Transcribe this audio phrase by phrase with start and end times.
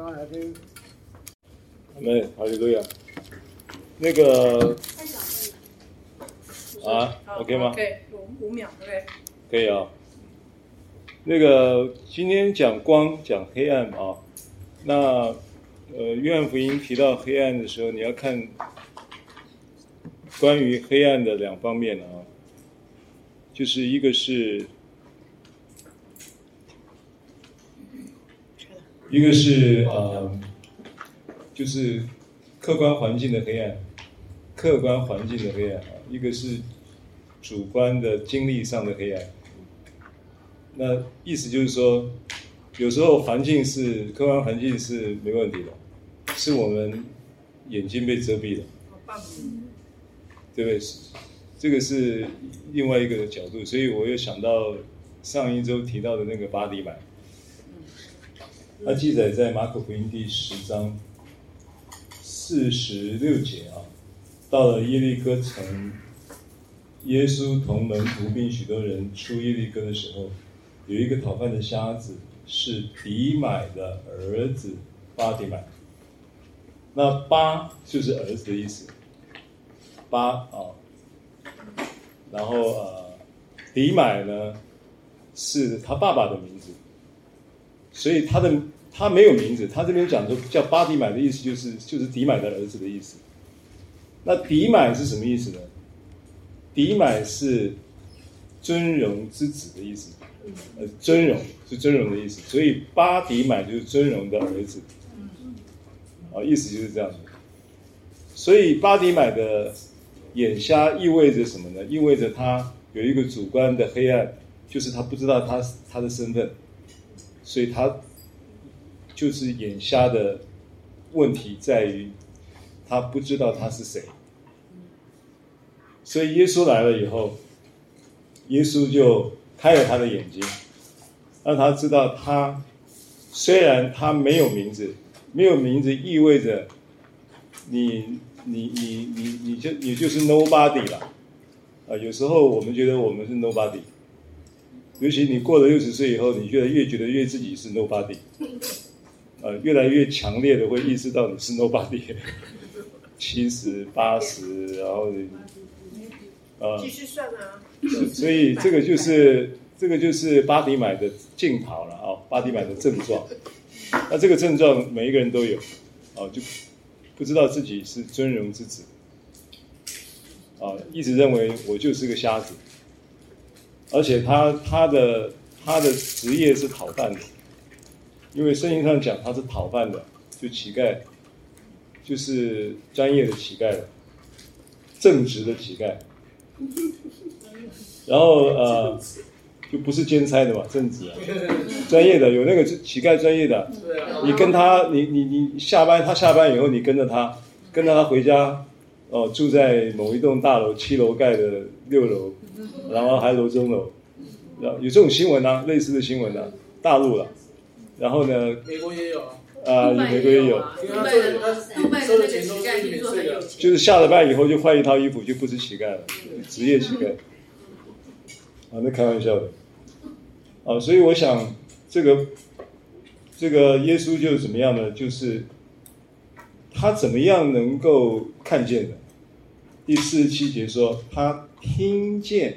[0.00, 0.54] 刚刚来听。
[1.98, 2.82] 没，好的，对呀。
[3.98, 4.74] 那个。
[6.82, 7.74] 啊，OK 吗？
[7.74, 9.04] 可以，五五秒，OK。
[9.50, 9.86] 可以啊。
[11.24, 14.16] 那个今天讲光，讲黑暗啊。
[14.84, 14.94] 那
[15.94, 18.48] 呃，约翰福音提到黑暗的时候，你要看
[20.40, 22.24] 关于黑暗的两方面啊，
[23.52, 24.64] 就是一个是，
[29.10, 30.40] 一个是呃，
[31.52, 32.02] 就是
[32.60, 33.76] 客观环境的黑暗，
[34.54, 36.58] 客观环境的黑暗啊，一个是
[37.42, 39.22] 主观的经历上的黑暗。
[40.76, 42.08] 那意思就是说，
[42.78, 47.04] 有时候环境是客观环境是没问题的，是我们
[47.68, 48.64] 眼睛被遮蔽了，
[50.54, 50.80] 对不对？
[51.58, 52.26] 这个是
[52.72, 54.76] 另外一个角度，所以我又想到
[55.22, 56.96] 上一周提到的那个巴迪买，
[58.84, 60.98] 它记载在马可福音第十章
[62.22, 63.84] 四十六节啊，
[64.48, 65.92] 到了耶利哥城，
[67.04, 70.30] 耶稣同门徒并许多人出耶利哥的时候。
[70.86, 72.16] 有一个讨饭的瞎子，
[72.48, 74.74] 是底买的儿子
[75.14, 75.64] 巴底买。
[76.94, 78.88] 那巴就是儿子的意思，
[80.08, 80.74] 巴啊、
[82.32, 83.12] 然后呃，
[83.72, 84.60] 底买呢
[85.32, 86.72] 是他爸爸的名字，
[87.92, 88.60] 所以他的
[88.92, 93.16] 他没有名字，他这边讲的叫巴迪买的意思就是就是迪买的儿子的意思。
[94.24, 95.58] 那迪买是什么意思呢？
[96.74, 97.72] 迪买是
[98.60, 100.12] 尊荣之子的意思。
[100.78, 101.38] 呃，尊荣
[101.68, 104.80] 是尊荣的意思，所以巴迪买就是尊荣的儿子，
[106.32, 107.16] 啊，意思就是这样子。
[108.34, 109.72] 所以巴迪买的
[110.32, 111.84] 眼瞎意味着什么呢？
[111.84, 114.32] 意味着他有一个主观的黑暗，
[114.66, 116.50] 就是他不知道他他的身份，
[117.44, 117.94] 所以他
[119.20, 120.40] 就是眼瞎的
[121.12, 122.10] 问题在于
[122.88, 124.04] 他不知道他是谁。
[126.04, 127.36] 所以耶稣来了以后，
[128.48, 129.32] 耶稣就。
[129.62, 130.42] 开了他的眼睛，
[131.44, 132.64] 让他知道他
[133.30, 134.94] 虽然他没有名字，
[135.34, 136.66] 没有名字意味着
[137.68, 141.12] 你你你你你就你就是 nobody 了
[141.90, 141.94] 啊！
[141.94, 143.80] 有时候我们觉得我们是 nobody，
[144.98, 148.16] 尤其你过了六十岁以后，你觉得越觉得越自己是 nobody，
[149.42, 152.02] 呃，越来越强烈的会意识到你是 nobody，
[153.18, 155.12] 七十八十，然后
[156.58, 157.62] 呃，继续算啊。
[158.12, 163.26] 所以这个就是这个就是巴迪买的镜头了啊，巴迪买的症状。
[164.10, 165.58] 那这个症状每一个人都有，
[166.14, 166.42] 啊，就
[167.16, 168.82] 不知道自己是尊荣之子，
[170.60, 172.54] 啊，一直认为我就是个瞎子，
[173.90, 175.32] 而且他他的
[175.64, 177.18] 他的职业是讨饭的，
[178.32, 180.02] 因为圣经上讲他是讨饭的，
[180.40, 180.96] 就乞丐，
[182.04, 183.88] 就是专业的乞丐了，
[184.98, 185.94] 正直的乞丐。
[188.06, 189.00] 然后呃，
[189.70, 191.16] 就不是兼差的嘛，正直啊，
[191.88, 193.70] 专业的有那个乞丐专业的，
[194.24, 197.36] 你跟他，你你你下班，他下班以后，你跟着他，
[197.70, 198.66] 跟着他回家，
[199.10, 202.32] 哦，住在某一栋大楼七楼盖的六楼，
[202.90, 203.90] 然后还楼中楼，
[204.60, 206.44] 有这种新闻啊，类似的新闻啊，
[206.82, 207.28] 大陆了，
[208.00, 209.20] 然后呢，美国也有
[209.66, 210.58] 啊，美国也有，
[213.58, 216.00] 就是下了班以后就换一套衣服，就不是乞丐了，
[216.48, 217.12] 职业乞丐。
[218.72, 219.48] 啊，那开玩笑的，
[220.64, 221.54] 啊，所以我想，
[221.90, 222.26] 这个，
[223.36, 224.92] 这个耶稣就是怎么样呢？
[224.92, 225.44] 就是
[226.72, 228.96] 他怎么样能够看见的？
[229.84, 232.56] 第四十七节说，他听见，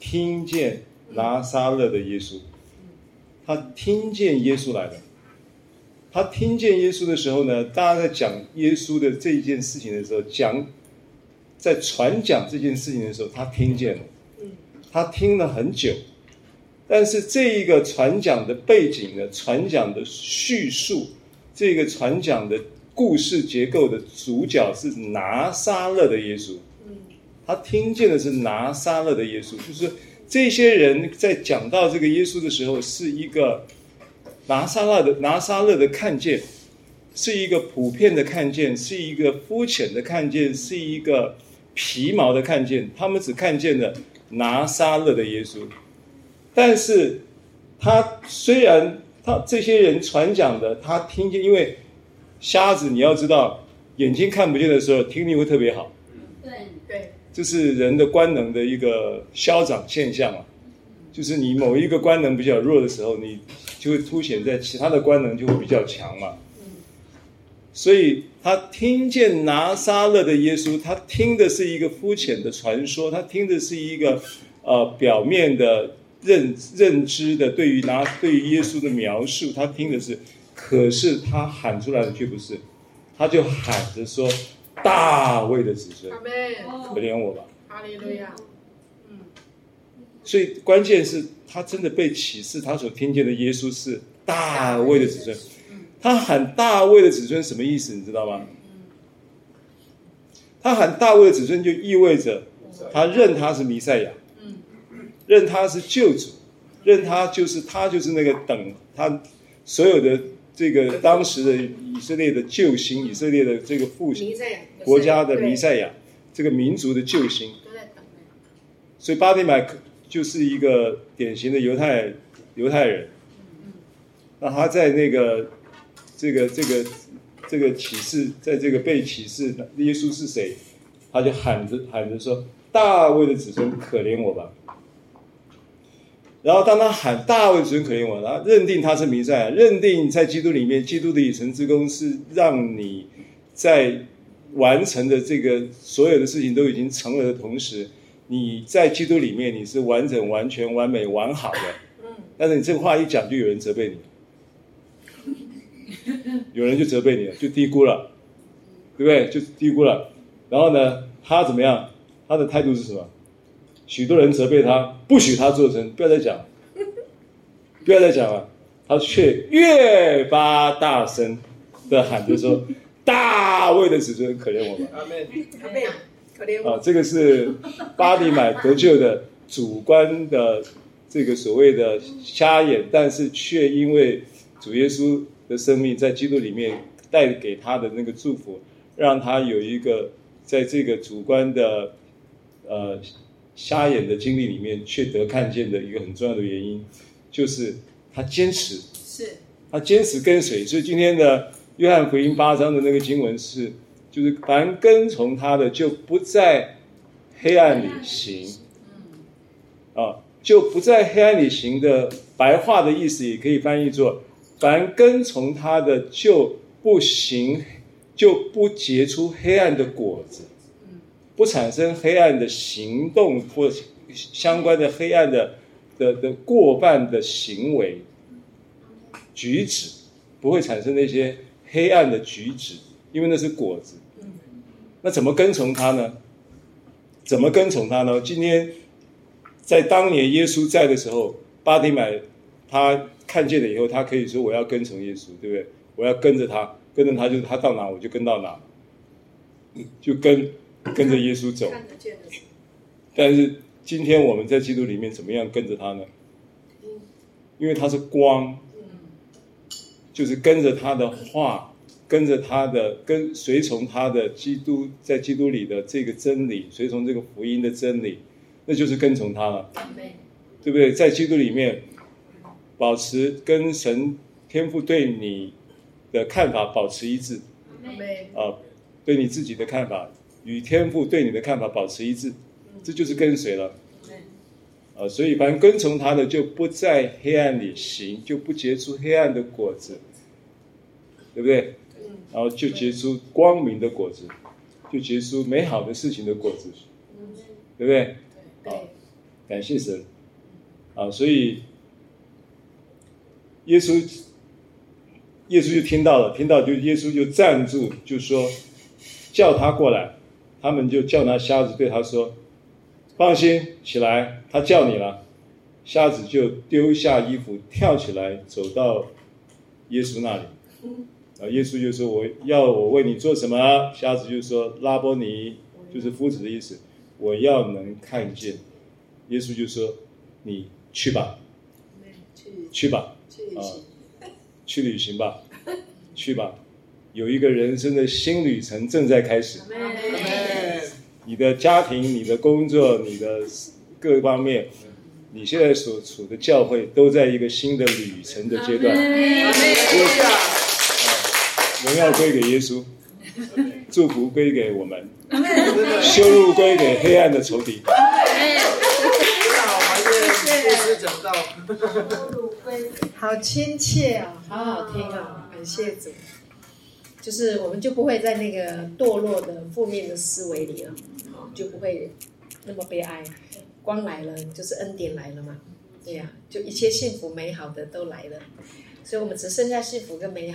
[0.00, 2.40] 听见拿撒勒的耶稣，
[3.46, 4.92] 他听见耶稣来了。
[6.12, 10.66] 他听见耶稣的时候呢，大家在讲耶稣的这一件事情的时候，讲，
[11.58, 14.02] 在传讲这件事情的时候，他听见了。
[14.92, 15.92] 他听了很久，
[16.86, 21.08] 但是这一个传讲的背景呢，传讲的叙述，
[21.52, 22.56] 这个传讲的
[22.94, 26.52] 故事结构的主角是拿撒勒的耶稣。
[27.44, 29.92] 他听见的是拿撒勒的耶稣，就是
[30.34, 33.64] 这些人在讲到这个耶稣的时候，是一个
[34.48, 36.42] 拿撒勒的拿撒勒的看见，
[37.14, 41.36] 是一个普遍的看见，是一个肤浅的看见，是一个
[41.72, 43.94] 皮毛的看见，他们只看见了。
[44.30, 45.68] 拿撒勒的耶稣，
[46.52, 47.20] 但是
[47.78, 51.78] 他虽然他这些人传讲的，他听见，因为
[52.40, 53.64] 瞎子你要知道，
[53.98, 55.92] 眼睛看不见的时候，听力会特别好。
[56.42, 56.52] 对
[56.88, 57.03] 对，
[57.34, 60.38] 这是人的官能的一个消长现象啊。
[61.12, 63.38] 就是你某一个官能比较弱的时候，你
[63.78, 66.32] 就会凸显在其他的官能就会比较强嘛。
[67.72, 74.22] 所以他听见拿撒勒的耶稣，他听的是一个肤浅的传说，他听的是一个
[74.62, 80.18] 呃表面的认认知的对于拿对于耶稣的描述，他听的是，
[80.54, 82.58] 可是他喊出来的却不是，
[83.16, 84.28] 他就喊着说
[84.84, 88.32] ：“大卫的子孙，可怜我吧。”哈利路亚。
[90.22, 95.36] 所以关键是他真的被启示，他所听见的耶稣是大卫的子孙。
[96.00, 97.94] 他喊大卫的子孙什么意思？
[97.94, 98.46] 你知道吗？
[100.62, 102.42] 他喊大卫的子孙就意味着
[102.92, 104.10] 他认他是弥赛亚，
[105.26, 106.30] 认他是救主，
[106.84, 109.22] 认他就是他就是那个等他
[109.64, 110.18] 所有的
[110.54, 114.34] 这个当时的以色列的救星，以色列的这个复兴
[114.84, 115.90] 国家的弥赛亚，
[116.32, 117.52] 这个民族的救星。
[118.98, 119.66] 所以巴蒂买。
[120.06, 122.12] 就是一个典型的犹太
[122.54, 123.08] 犹太人，
[124.38, 125.50] 那他在那个
[126.16, 126.86] 这个这个
[127.48, 130.54] 这个启示，在这个被启示，耶稣是谁？
[131.10, 134.52] 他就喊着喊着说：“大卫的子孙，可怜我吧。”
[136.44, 143.06] 然后当他喊“大卫子孙，可怜我”，他认定他是弥赛亚，认定在基督里面，基督的以成之功是让你
[143.54, 144.02] 在
[144.52, 147.88] 完成的这个所有的事情都已经成了的同时。
[148.26, 151.58] 你在基督里面，你是完整、完全、完美、完好的。
[152.02, 153.96] 嗯但是你这个话一讲，就有人责备
[155.24, 155.32] 你，
[156.52, 158.10] 有人就责备你了，就低估了，
[158.98, 159.30] 对不对？
[159.30, 160.10] 就低估了。
[160.50, 161.88] 然后呢，他怎么样？
[162.28, 163.08] 他的态度是什么？
[163.86, 166.44] 许多人责备他，不许他做成，不要再讲，
[167.84, 168.48] 不要再讲了。
[168.86, 171.38] 他却越发大声
[171.88, 172.66] 的喊着说
[173.04, 175.26] ：“大卫的子孙，可怜我们。”阿门。
[175.62, 175.82] 阿门。
[176.66, 177.54] 啊，这个是
[177.96, 180.60] 巴迪买得救的主观的
[181.08, 184.22] 这个所谓的瞎眼，但是却因为
[184.60, 188.58] 主耶稣的生命在基督里面带给他的那个祝福，
[188.96, 190.10] 让他有一个
[190.44, 191.92] 在这个主观的
[192.66, 192.98] 呃
[193.56, 196.84] 瞎眼的经历里面却得看见的一个很重要的原因，
[197.30, 197.74] 就是
[198.12, 199.36] 他坚持，是
[199.70, 200.64] 他坚持跟随。
[200.64, 203.72] 所以今天的约翰福音八章的那个经文是。
[204.14, 206.76] 就是凡跟从他的，就不在
[207.40, 208.46] 黑暗里行，
[209.92, 214.22] 啊，就不在黑暗里行的白话的意思，也可以翻译作：
[214.60, 217.64] 凡跟从他的，就不行，
[218.14, 220.44] 就不结出黑暗的果子，
[221.36, 223.70] 不产生黑暗的行动或
[224.12, 225.54] 相关的黑暗的
[225.98, 228.02] 的的过半的行为
[229.34, 229.90] 举止，
[230.40, 231.36] 不会产生那些
[231.70, 232.76] 黑暗的举止，
[233.12, 233.96] 因为那是果子。
[235.02, 236.16] 那怎么跟从他呢？
[237.24, 238.20] 怎么跟从他呢？
[238.20, 238.70] 今天
[239.60, 242.20] 在当年耶稣在的时候，巴底买
[242.68, 245.66] 他看见了以后，他可以说：“我要跟从耶稣，对不对？
[245.96, 248.60] 我要跟着他，跟着他，就是他到哪我就跟到哪，
[250.00, 250.50] 就跟
[250.94, 251.72] 跟着耶稣走。”
[253.14, 256.04] 但是今天我们在基督里面怎么样跟着他呢？
[257.58, 258.58] 因为他是光，
[260.12, 261.70] 就是跟着他的话。
[262.06, 268.18] 跟着他的，跟随从他的基督，在基督里的这个真理，随从这个福音的真理，
[268.66, 269.72] 那就是跟从他了，
[270.62, 270.92] 对不对？
[270.92, 271.82] 在基督里面，
[272.76, 274.16] 保持跟神
[274.48, 275.54] 天父对你
[276.12, 277.40] 的看法保持一致，
[278.34, 278.58] 啊，
[279.04, 280.08] 对你自己的看法
[280.44, 282.32] 与天父对你的看法保持一致，
[282.82, 283.74] 这就是跟随了，
[284.96, 289.98] 啊，所以凡跟从他的，就不在黑暗里行，就不结出黑暗的果子，
[291.34, 291.74] 对不对？
[292.32, 294.28] 然后就结出光明的果子，
[294.92, 296.68] 就结出美好的事情的果子，
[297.78, 298.16] 对不对？
[298.72, 298.80] 啊，
[299.48, 300.04] 感谢神。
[300.94, 301.62] 啊，所以
[303.64, 303.94] 耶稣，
[305.48, 308.50] 耶稣就听到了，听到就耶稣就站住，就说
[309.32, 310.14] 叫他过来。
[310.64, 312.32] 他们就叫那瞎子对他说
[313.18, 315.22] ：“放心，起来，他叫你了。”
[315.84, 319.04] 瞎子就丢下衣服，跳起来，走到
[319.90, 320.42] 耶稣那里。
[321.38, 325.58] 啊，耶稣就说：“我要我为你做什么？”瞎子就说：“拉波尼，
[325.92, 326.80] 就是夫子的意思。
[327.18, 328.56] 我要能看见。”
[329.28, 329.96] 耶稣就说
[330.44, 331.38] ：“你去吧，
[332.72, 333.14] 去吧，
[333.54, 333.60] 啊，
[334.64, 335.42] 去旅行吧，
[336.16, 336.54] 去吧。
[337.14, 339.60] 有一个人生的新旅程正在开始。
[341.24, 343.40] 你的家庭、你的工作、你的
[344.00, 344.66] 各方面，
[345.32, 348.92] 你现在所处的教会，都在一个新的旅程的阶段。”
[351.84, 352.82] 荣耀归给耶稣，
[353.92, 355.08] 祝福归给我们，
[356.02, 357.80] 羞辱归给黑暗的仇敌。
[363.14, 366.10] 好亲切哦，好好听哦，感谢主。
[367.24, 370.94] 就是我们就不会在那个堕落的负面的思维里了，
[371.54, 372.10] 就不会
[372.66, 373.24] 那么悲哀。
[373.82, 375.58] 光来了就是恩典来了嘛，
[376.04, 378.38] 对呀，就一切幸福美好的都来了，
[379.02, 380.52] 所以我们只剩下幸福跟美好。